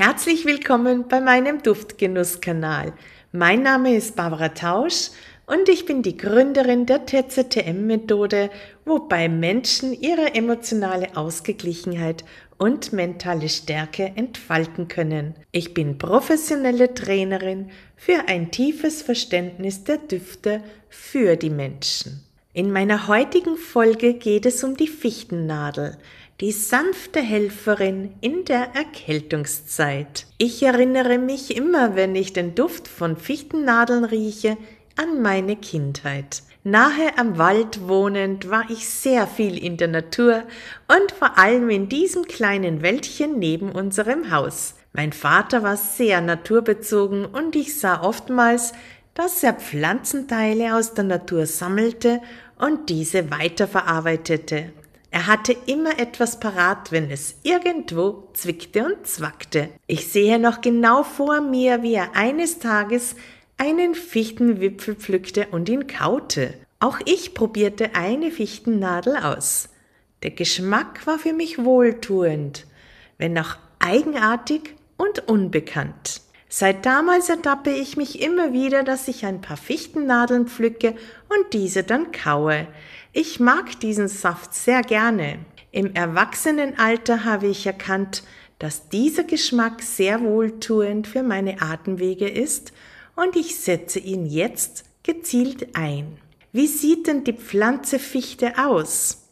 [0.00, 2.92] Herzlich willkommen bei meinem Duftgenusskanal.
[3.32, 5.10] Mein Name ist Barbara Tausch
[5.46, 8.48] und ich bin die Gründerin der TZTM-Methode,
[8.84, 12.24] wobei Menschen ihre emotionale Ausgeglichenheit
[12.58, 15.34] und mentale Stärke entfalten können.
[15.50, 22.22] Ich bin professionelle Trainerin für ein tiefes Verständnis der Düfte für die Menschen.
[22.52, 25.96] In meiner heutigen Folge geht es um die Fichtennadel
[26.40, 30.26] die sanfte Helferin in der Erkältungszeit.
[30.38, 34.56] Ich erinnere mich immer, wenn ich den Duft von Fichtennadeln rieche,
[34.96, 36.42] an meine Kindheit.
[36.62, 40.44] Nahe am Wald wohnend war ich sehr viel in der Natur
[40.86, 44.74] und vor allem in diesem kleinen Wäldchen neben unserem Haus.
[44.92, 48.72] Mein Vater war sehr naturbezogen und ich sah oftmals,
[49.14, 52.20] dass er Pflanzenteile aus der Natur sammelte
[52.58, 54.72] und diese weiterverarbeitete.
[55.10, 59.70] Er hatte immer etwas parat, wenn es irgendwo zwickte und zwackte.
[59.86, 63.16] Ich sehe noch genau vor mir, wie er eines Tages
[63.56, 66.54] einen Fichtenwipfel pflückte und ihn kaute.
[66.78, 69.70] Auch ich probierte eine Fichtennadel aus.
[70.22, 72.66] Der Geschmack war für mich wohltuend,
[73.16, 76.20] wenn auch eigenartig und unbekannt.
[76.48, 80.94] Seit damals ertappe ich mich immer wieder, dass ich ein paar Fichtennadeln pflücke
[81.28, 82.66] und diese dann kaue.
[83.12, 85.38] Ich mag diesen Saft sehr gerne.
[85.72, 88.22] Im Erwachsenenalter habe ich erkannt,
[88.58, 92.72] dass dieser Geschmack sehr wohltuend für meine Atemwege ist
[93.16, 96.18] und ich setze ihn jetzt gezielt ein.
[96.52, 99.28] Wie sieht denn die Pflanze Fichte aus?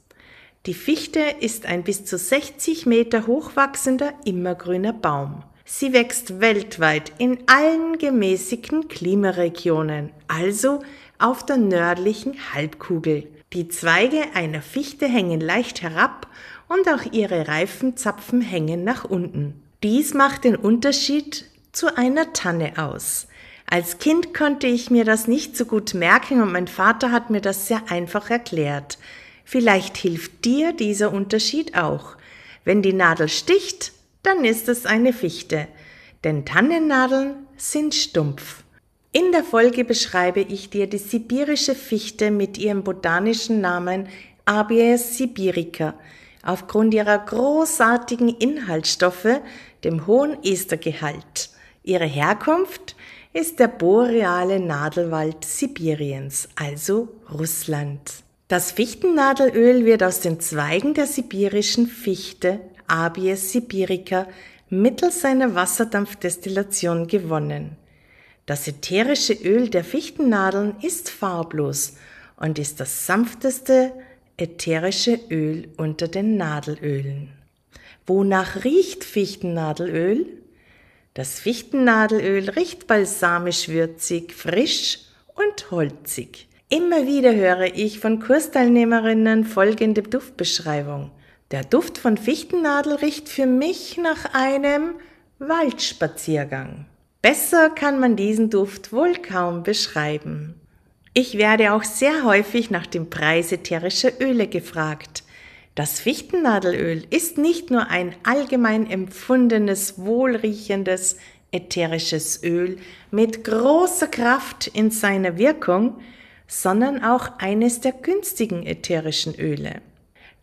[0.67, 5.43] Die Fichte ist ein bis zu 60 Meter hochwachsender immergrüner Baum.
[5.65, 10.81] Sie wächst weltweit in allen gemäßigten Klimaregionen, also
[11.19, 13.27] auf der nördlichen Halbkugel.
[13.52, 16.27] Die Zweige einer Fichte hängen leicht herab
[16.69, 19.62] und auch ihre Reifenzapfen hängen nach unten.
[19.83, 23.28] Dies macht den Unterschied zu einer Tanne aus.
[23.69, 27.40] Als Kind konnte ich mir das nicht so gut merken und mein Vater hat mir
[27.40, 28.98] das sehr einfach erklärt.
[29.45, 32.17] Vielleicht hilft dir dieser Unterschied auch.
[32.64, 33.92] Wenn die Nadel sticht,
[34.24, 35.68] dann ist es eine Fichte,
[36.24, 38.64] denn Tannennadeln sind stumpf.
[39.17, 44.09] In der Folge beschreibe ich dir die sibirische Fichte mit ihrem botanischen Namen
[44.45, 45.95] Abies sibirica
[46.43, 49.41] aufgrund ihrer großartigen Inhaltsstoffe,
[49.85, 51.49] dem hohen Estergehalt.
[51.83, 52.95] Ihre Herkunft
[53.33, 58.23] ist der boreale Nadelwald Sibiriens, also Russland.
[58.48, 64.27] Das Fichtennadelöl wird aus den Zweigen der sibirischen Fichte Abies sibirica
[64.69, 67.79] mittels einer Wasserdampfdestillation gewonnen.
[68.46, 71.96] Das ätherische Öl der Fichtennadeln ist farblos
[72.36, 73.92] und ist das sanfteste
[74.36, 77.33] ätherische Öl unter den Nadelölen.
[78.06, 80.27] Wonach riecht Fichtennadelöl?
[81.14, 85.01] Das Fichtennadelöl riecht balsamisch würzig, frisch
[85.35, 86.46] und holzig.
[86.68, 91.11] Immer wieder höre ich von Kursteilnehmerinnen folgende Duftbeschreibung.
[91.51, 94.95] Der Duft von Fichtennadel riecht für mich nach einem
[95.39, 96.86] Waldspaziergang.
[97.27, 100.55] Besser kann man diesen Duft wohl kaum beschreiben.
[101.13, 105.25] Ich werde auch sehr häufig nach dem Preis ätherischer Öle gefragt.
[105.75, 111.17] Das Fichtennadelöl ist nicht nur ein allgemein empfundenes, wohlriechendes
[111.51, 112.77] ätherisches Öl
[113.11, 115.98] mit großer Kraft in seiner Wirkung,
[116.47, 119.81] sondern auch eines der günstigen ätherischen Öle.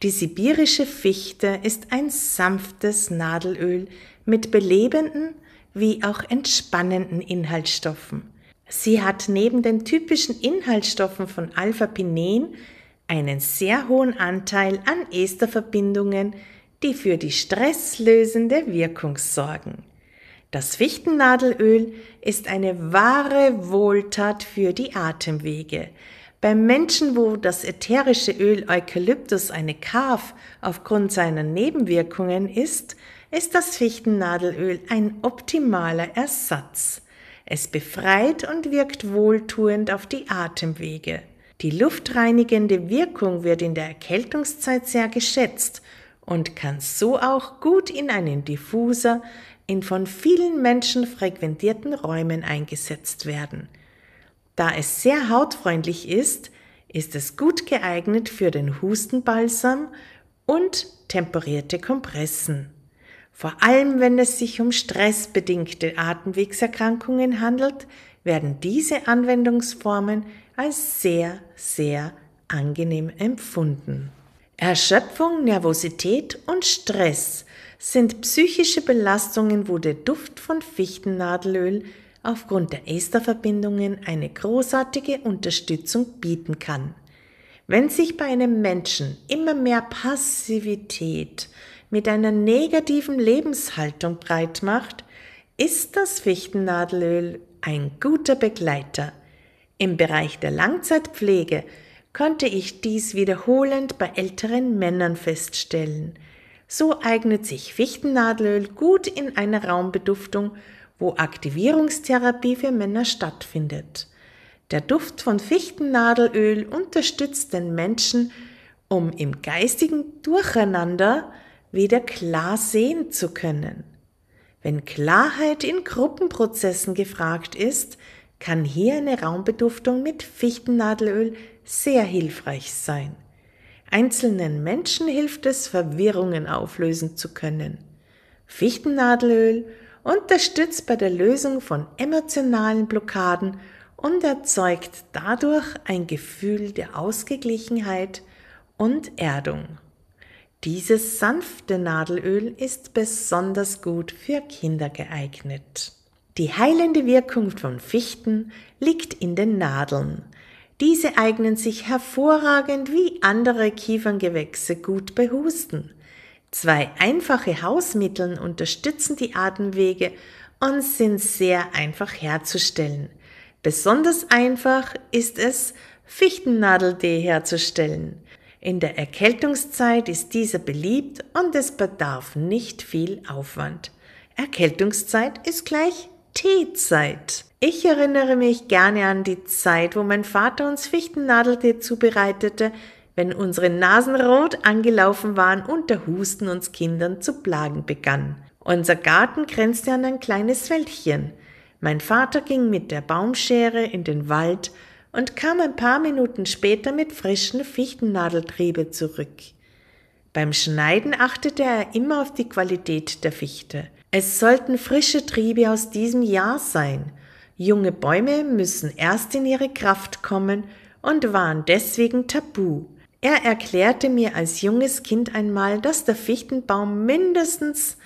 [0.01, 3.87] Die sibirische Fichte ist ein sanftes Nadelöl
[4.25, 5.35] mit belebenden,
[5.73, 8.29] wie auch entspannenden Inhaltsstoffen.
[8.67, 12.55] Sie hat neben den typischen Inhaltsstoffen von Alpha-Pinen
[13.07, 16.33] einen sehr hohen Anteil an Esterverbindungen,
[16.81, 19.83] die für die stresslösende Wirkung sorgen.
[20.51, 25.89] Das Fichtennadelöl ist eine wahre Wohltat für die Atemwege.
[26.41, 32.97] Beim Menschen, wo das ätherische Öl Eukalyptus eine Kaf aufgrund seiner Nebenwirkungen ist,
[33.33, 37.01] ist das Fichtennadelöl ein optimaler Ersatz.
[37.45, 41.23] Es befreit und wirkt wohltuend auf die Atemwege.
[41.61, 45.81] Die luftreinigende Wirkung wird in der Erkältungszeit sehr geschätzt
[46.21, 49.23] und kann so auch gut in einen Diffuser
[49.65, 53.67] in von vielen Menschen frequentierten Räumen eingesetzt werden.
[54.55, 56.51] Da es sehr hautfreundlich ist,
[56.87, 59.87] ist es gut geeignet für den Hustenbalsam
[60.45, 62.69] und temperierte Kompressen.
[63.33, 67.87] Vor allem wenn es sich um stressbedingte Atemwegserkrankungen handelt,
[68.23, 70.25] werden diese Anwendungsformen
[70.55, 72.13] als sehr, sehr
[72.47, 74.11] angenehm empfunden.
[74.55, 77.45] Erschöpfung, Nervosität und Stress
[77.79, 81.83] sind psychische Belastungen, wo der Duft von Fichtennadelöl
[82.21, 86.95] aufgrund der Esterverbindungen eine großartige Unterstützung bieten kann.
[87.67, 91.49] Wenn sich bei einem Menschen immer mehr Passivität
[91.93, 95.03] mit einer negativen Lebenshaltung breit macht,
[95.57, 99.13] ist das Fichtennadelöl ein guter Begleiter.
[99.77, 101.63] Im Bereich der Langzeitpflege
[102.11, 106.15] konnte ich dies wiederholend bei älteren Männern feststellen.
[106.67, 110.53] So eignet sich Fichtennadelöl gut in einer Raumbeduftung,
[110.97, 114.07] wo Aktivierungstherapie für Männer stattfindet.
[114.71, 118.31] Der Duft von Fichtennadelöl unterstützt den Menschen,
[118.87, 121.31] um im geistigen Durcheinander
[121.73, 123.83] wieder klar sehen zu können.
[124.61, 127.97] Wenn Klarheit in Gruppenprozessen gefragt ist,
[128.39, 131.35] kann hier eine Raumbeduftung mit Fichtennadelöl
[131.65, 133.15] sehr hilfreich sein.
[133.89, 137.77] Einzelnen Menschen hilft es, Verwirrungen auflösen zu können.
[138.45, 139.65] Fichtennadelöl
[140.03, 143.59] unterstützt bei der Lösung von emotionalen Blockaden
[143.95, 148.21] und erzeugt dadurch ein Gefühl der Ausgeglichenheit
[148.77, 149.79] und Erdung.
[150.63, 155.91] Dieses sanfte Nadelöl ist besonders gut für Kinder geeignet.
[156.37, 160.23] Die heilende Wirkung von Fichten liegt in den Nadeln.
[160.79, 165.91] Diese eignen sich hervorragend wie andere Kieferngewächse gut bei Husten.
[166.51, 170.13] Zwei einfache Hausmittel unterstützen die Atemwege
[170.61, 173.09] und sind sehr einfach herzustellen.
[173.63, 175.73] Besonders einfach ist es,
[176.05, 178.21] Fichtennadeltee herzustellen.
[178.65, 183.91] In der Erkältungszeit ist dieser beliebt und es bedarf nicht viel Aufwand.
[184.37, 187.43] Erkältungszeit ist gleich Teezeit.
[187.59, 192.71] Ich erinnere mich gerne an die Zeit, wo mein Vater uns Fichtennadeltee zubereitete,
[193.17, 198.37] wenn unsere Nasen rot angelaufen waren und der Husten uns Kindern zu plagen begann.
[198.59, 201.33] Unser Garten grenzte an ein kleines Wäldchen.
[201.81, 204.71] Mein Vater ging mit der Baumschere in den Wald
[205.13, 209.29] und kam ein paar Minuten später mit frischen Fichtennadeltriebe zurück.
[210.33, 213.87] Beim Schneiden achtete er immer auf die Qualität der Fichte.
[214.09, 217.11] Es sollten frische Triebe aus diesem Jahr sein.
[217.55, 220.63] Junge Bäume müssen erst in ihre Kraft kommen
[221.03, 222.85] und waren deswegen tabu.
[223.21, 227.97] Er erklärte mir als junges Kind einmal, dass der Fichtenbaum mindestens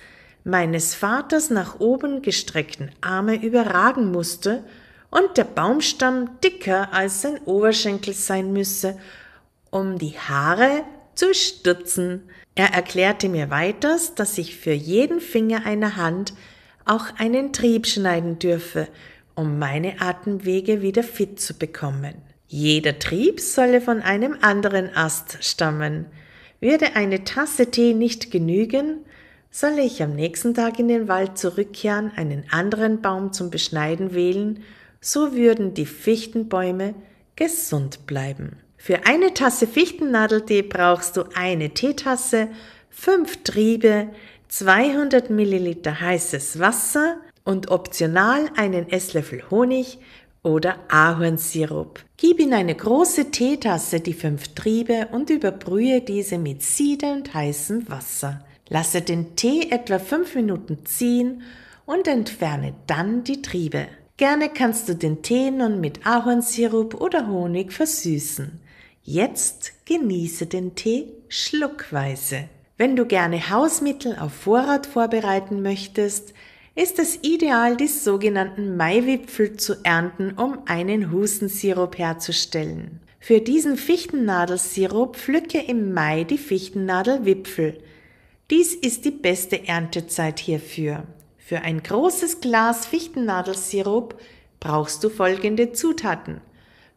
[0.44, 4.64] meines Vaters nach oben gestreckten Arme überragen musste
[5.10, 8.98] und der Baumstamm dicker als sein Oberschenkel sein müsse,
[9.70, 10.84] um die Haare
[11.14, 12.22] zu stutzen.
[12.54, 16.34] Er erklärte mir weiters, dass ich für jeden Finger einer Hand
[16.84, 18.88] auch einen Trieb schneiden dürfe,
[19.34, 22.14] um meine Atemwege wieder fit zu bekommen.
[22.48, 26.06] Jeder Trieb solle von einem anderen Ast stammen.
[26.60, 29.04] Würde eine Tasse Tee nicht genügen,
[29.50, 34.64] solle ich am nächsten Tag in den Wald zurückkehren, einen anderen Baum zum Beschneiden wählen,
[35.00, 36.94] so würden die Fichtenbäume
[37.36, 38.56] gesund bleiben.
[38.76, 42.48] Für eine Tasse Fichtennadeltee brauchst du eine Teetasse,
[42.90, 44.08] fünf Triebe,
[44.48, 49.98] 200 Milliliter heißes Wasser und optional einen Esslöffel Honig
[50.42, 52.00] oder Ahornsirup.
[52.16, 58.44] Gib in eine große Teetasse die fünf Triebe und überbrühe diese mit siedend heißem Wasser.
[58.68, 61.42] Lasse den Tee etwa fünf Minuten ziehen
[61.84, 63.88] und entferne dann die Triebe.
[64.18, 68.60] Gerne kannst du den Tee nun mit Ahornsirup oder Honig versüßen.
[69.04, 72.48] Jetzt genieße den Tee schluckweise.
[72.76, 76.34] Wenn du gerne Hausmittel auf Vorrat vorbereiten möchtest,
[76.74, 83.00] ist es ideal, die sogenannten Maiwipfel zu ernten, um einen Hustensirup herzustellen.
[83.20, 87.78] Für diesen Fichtennadelsirup pflücke im Mai die Fichtennadelwipfel.
[88.50, 91.04] Dies ist die beste Erntezeit hierfür.
[91.48, 94.20] Für ein großes Glas Fichtennadelsirup
[94.60, 96.42] brauchst du folgende Zutaten.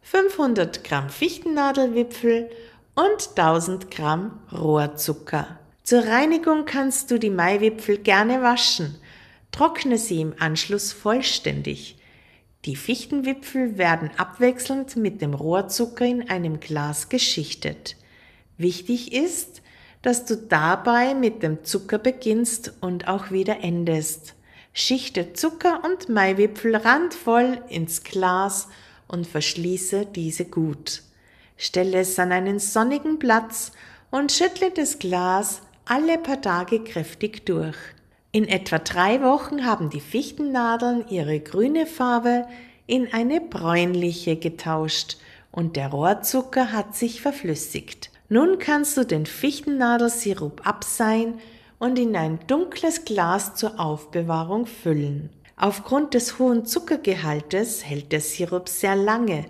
[0.02, 2.50] 500 Gramm Fichtennadelwipfel
[2.94, 5.58] und 1000 Gramm Rohrzucker.
[5.84, 8.96] Zur Reinigung kannst du die Maiwipfel gerne waschen.
[9.52, 11.96] Trockne sie im Anschluss vollständig.
[12.66, 17.96] Die Fichtenwipfel werden abwechselnd mit dem Rohrzucker in einem Glas geschichtet.
[18.58, 19.62] Wichtig ist,
[20.02, 24.34] dass du dabei mit dem Zucker beginnst und auch wieder endest.
[24.74, 28.68] Schichte Zucker und Maiwipfel randvoll ins Glas
[29.06, 31.02] und verschließe diese gut.
[31.58, 33.72] Stelle es an einen sonnigen Platz
[34.10, 37.76] und schüttle das Glas alle paar Tage kräftig durch.
[38.30, 42.46] In etwa drei Wochen haben die Fichtennadeln ihre grüne Farbe
[42.86, 45.18] in eine bräunliche getauscht
[45.50, 48.10] und der Rohrzucker hat sich verflüssigt.
[48.30, 51.34] Nun kannst du den Fichtennadelsirup abseihen
[51.82, 55.30] und in ein dunkles Glas zur Aufbewahrung füllen.
[55.56, 59.46] Aufgrund des hohen Zuckergehaltes hält der Sirup sehr lange,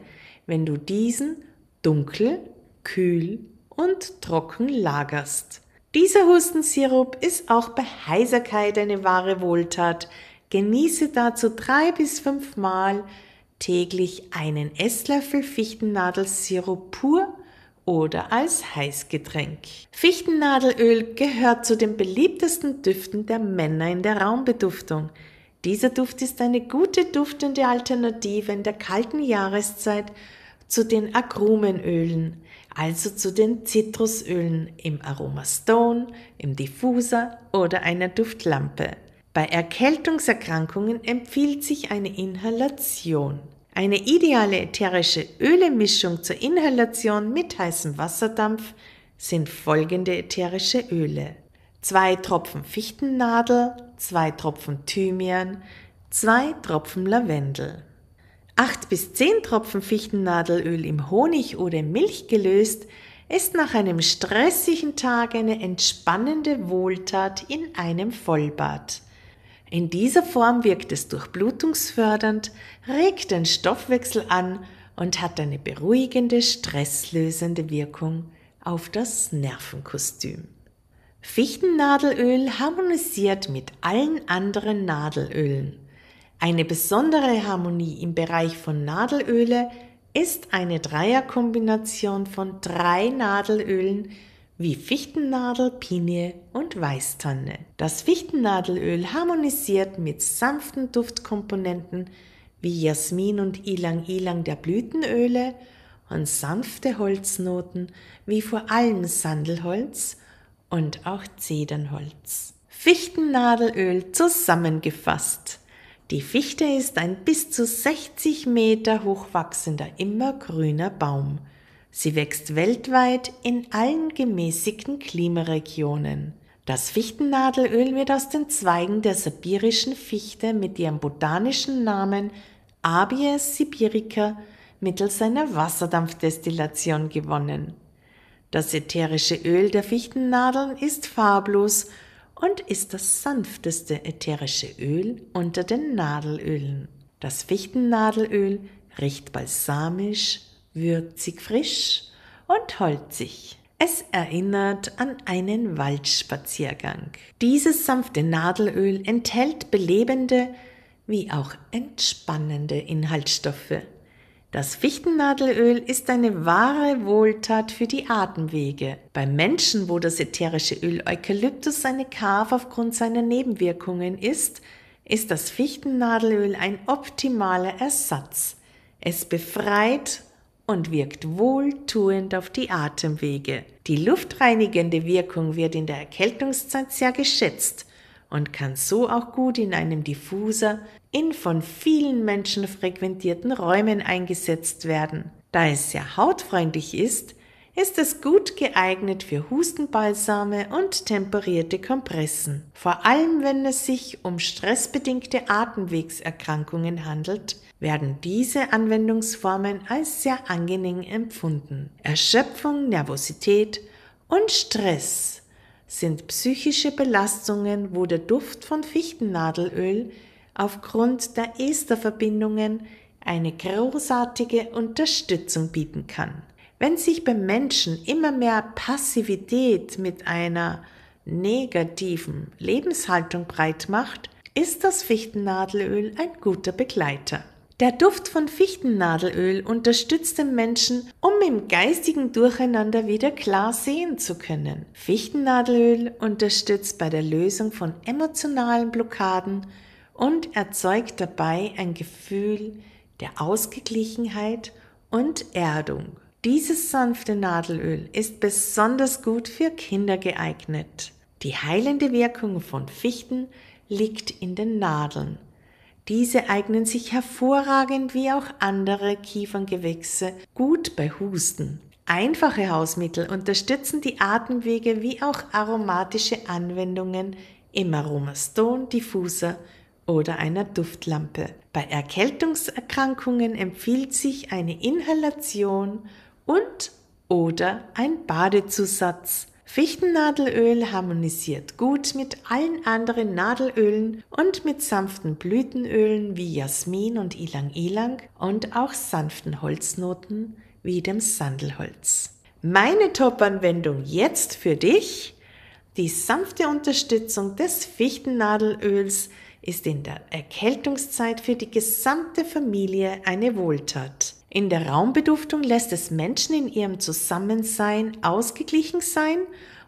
[0.46, 1.44] wenn du diesen
[1.82, 2.40] dunkel,
[2.84, 5.60] kühl und trocken lagerst.
[5.94, 10.08] Dieser Hustensirup ist auch bei Heiserkeit eine wahre Wohltat.
[10.48, 13.04] Genieße dazu drei bis fünf Mal
[13.58, 17.28] täglich einen Esslöffel Fichtennadelsirup pur
[17.84, 19.58] oder als Heißgetränk.
[19.90, 25.10] Fichtennadelöl gehört zu den beliebtesten Düften der Männer in der Raumbeduftung.
[25.64, 30.06] Dieser Duft ist eine gute duftende Alternative in der kalten Jahreszeit
[30.66, 32.42] zu den Agrumenölen,
[32.74, 36.06] also zu den Zitrusölen im Aromastone,
[36.38, 38.96] im Diffuser oder einer Duftlampe.
[39.34, 43.40] Bei Erkältungserkrankungen empfiehlt sich eine Inhalation.
[43.74, 48.74] Eine ideale ätherische Ölemischung zur Inhalation mit heißem Wasserdampf
[49.16, 51.36] sind folgende ätherische Öle
[51.82, 55.62] zwei Tropfen Fichtennadel, zwei Tropfen Thymian,
[56.10, 57.82] zwei Tropfen Lavendel.
[58.54, 62.86] Acht bis zehn Tropfen Fichtennadelöl im Honig oder Milch gelöst
[63.28, 69.02] ist nach einem stressigen Tag eine entspannende Wohltat in einem Vollbad.
[69.70, 72.52] In dieser Form wirkt es durchblutungsfördernd,
[72.86, 74.64] regt den Stoffwechsel an
[74.96, 78.26] und hat eine beruhigende, stresslösende Wirkung
[78.62, 80.48] auf das Nervenkostüm.
[81.20, 85.78] Fichtennadelöl harmonisiert mit allen anderen Nadelölen.
[86.40, 89.70] Eine besondere Harmonie im Bereich von Nadelöle
[90.14, 94.10] ist eine Dreierkombination von drei Nadelölen
[94.58, 97.58] wie Fichtennadel, Pinie und Weißtanne.
[97.76, 102.10] Das Fichtennadelöl harmonisiert mit sanften Duftkomponenten
[102.62, 105.54] wie Jasmin und Ilang Ilang der Blütenöle
[106.08, 107.88] und sanfte Holznoten
[108.24, 110.16] wie vor allem Sandelholz
[110.70, 112.54] und auch Zedernholz.
[112.68, 115.60] Fichtennadelöl zusammengefasst.
[116.10, 121.38] Die Fichte ist ein bis zu 60 Meter hochwachsender immergrüner Baum.
[121.90, 126.34] Sie wächst weltweit in allen gemäßigten Klimaregionen.
[126.64, 132.30] Das Fichtennadelöl wird aus den Zweigen der sibirischen Fichte mit ihrem botanischen Namen
[132.82, 134.36] Abies sibirica
[134.80, 137.74] mittels einer Wasserdampfdestillation gewonnen.
[138.50, 141.86] Das ätherische Öl der Fichtennadeln ist farblos
[142.34, 146.88] und ist das sanfteste ätherische Öl unter den Nadelölen.
[147.20, 148.60] Das Fichtennadelöl
[149.00, 150.40] riecht balsamisch,
[150.74, 152.02] würzig frisch
[152.48, 153.58] und holzig.
[153.78, 157.10] Es erinnert an einen Waldspaziergang.
[157.40, 160.48] Dieses sanfte Nadelöl enthält belebende
[161.12, 163.82] wie auch entspannende Inhaltsstoffe.
[164.50, 168.96] Das Fichtennadelöl ist eine wahre Wohltat für die Atemwege.
[169.12, 174.62] Beim Menschen, wo das ätherische Öl Eukalyptus eine Kaf aufgrund seiner Nebenwirkungen ist,
[175.04, 178.56] ist das Fichtennadelöl ein optimaler Ersatz.
[179.00, 180.22] Es befreit
[180.66, 183.64] und wirkt wohltuend auf die Atemwege.
[183.86, 187.84] Die luftreinigende Wirkung wird in der Erkältungszeit sehr geschätzt
[188.30, 190.78] und kann so auch gut in einem Diffuser
[191.12, 195.30] in von vielen Menschen frequentierten Räumen eingesetzt werden.
[195.52, 197.34] Da es sehr hautfreundlich ist,
[197.74, 202.64] ist es gut geeignet für Hustenbalsame und temperierte Kompressen.
[202.74, 211.02] Vor allem wenn es sich um stressbedingte Atemwegserkrankungen handelt, werden diese Anwendungsformen als sehr angenehm
[211.02, 211.90] empfunden.
[212.02, 213.80] Erschöpfung, Nervosität
[214.28, 215.42] und Stress
[215.86, 220.10] sind psychische Belastungen, wo der Duft von Fichtennadelöl
[220.54, 222.86] aufgrund der Esterverbindungen
[223.24, 226.42] eine großartige Unterstützung bieten kann.
[226.78, 230.82] Wenn sich beim Menschen immer mehr Passivität mit einer
[231.24, 237.44] negativen Lebenshaltung breit macht, ist das Fichtennadelöl ein guter Begleiter.
[237.80, 244.36] Der Duft von Fichtennadelöl unterstützt den Menschen, um im geistigen Durcheinander wieder klar sehen zu
[244.36, 244.86] können.
[244.92, 249.66] Fichtennadelöl unterstützt bei der Lösung von emotionalen Blockaden
[250.14, 252.74] und erzeugt dabei ein Gefühl
[253.20, 254.72] der Ausgeglichenheit
[255.10, 256.16] und Erdung.
[256.44, 261.12] Dieses sanfte Nadelöl ist besonders gut für Kinder geeignet.
[261.42, 263.48] Die heilende Wirkung von Fichten
[263.88, 265.38] liegt in den Nadeln.
[266.08, 271.80] Diese eignen sich hervorragend wie auch andere Kieferngewächse gut bei Husten.
[272.06, 277.36] Einfache Hausmittel unterstützen die Atemwege wie auch aromatische Anwendungen
[277.70, 279.56] im Aromastone Diffuser
[280.06, 281.50] oder einer Duftlampe.
[281.72, 286.00] Bei Erkältungserkrankungen empfiehlt sich eine Inhalation
[286.46, 286.92] und
[287.28, 289.46] oder ein Badezusatz.
[289.64, 298.18] Fichtennadelöl harmonisiert gut mit allen anderen Nadelölen und mit sanften Blütenölen wie Jasmin und Ilang-Ilang
[298.38, 302.34] und auch sanften Holznoten wie dem Sandelholz.
[302.60, 305.34] Meine Top-Anwendung jetzt für dich.
[305.96, 309.30] Die sanfte Unterstützung des Fichtennadelöls
[309.62, 314.34] ist in der Erkältungszeit für die gesamte Familie eine Wohltat.
[314.50, 319.38] In der Raumbeduftung lässt es Menschen in ihrem Zusammensein ausgeglichen sein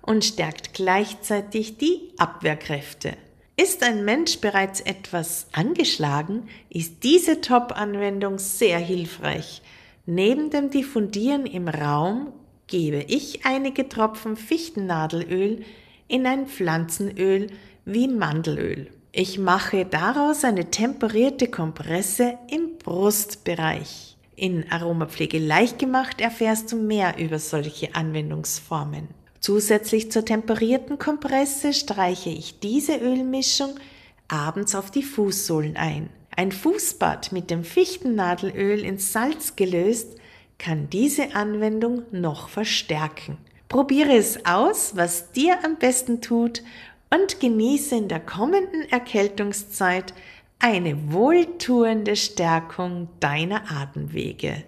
[0.01, 3.15] und stärkt gleichzeitig die Abwehrkräfte.
[3.57, 9.63] Ist ein Mensch bereits etwas angeschlagen, ist diese Top-Anwendung sehr hilfreich.
[10.07, 12.33] Neben dem Diffundieren im Raum
[12.67, 15.65] gebe ich einige Tropfen Fichtennadelöl
[16.09, 17.49] in ein Pflanzenöl
[17.85, 18.91] wie Mandelöl.
[19.17, 24.17] Ich mache daraus eine temperierte Kompresse im Brustbereich.
[24.35, 29.07] In Aromapflege leicht gemacht erfährst du mehr über solche Anwendungsformen.
[29.39, 33.77] Zusätzlich zur temperierten Kompresse streiche ich diese Ölmischung
[34.27, 36.11] abends auf die Fußsohlen ein.
[36.35, 40.17] Ein Fußbad mit dem Fichtennadelöl ins Salz gelöst
[40.59, 43.39] kann diese Anwendung noch verstärken.
[43.69, 46.63] Probiere es aus, was dir am besten tut
[47.15, 50.15] und genieße in der kommenden Erkältungszeit
[50.59, 54.65] eine wohltuende Stärkung deiner Atemwege.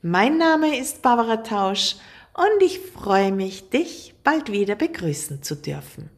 [0.00, 1.96] Mein Name ist Barbara Tausch
[2.34, 6.08] und ich freue mich, dich bald wieder begrüßen zu dürfen.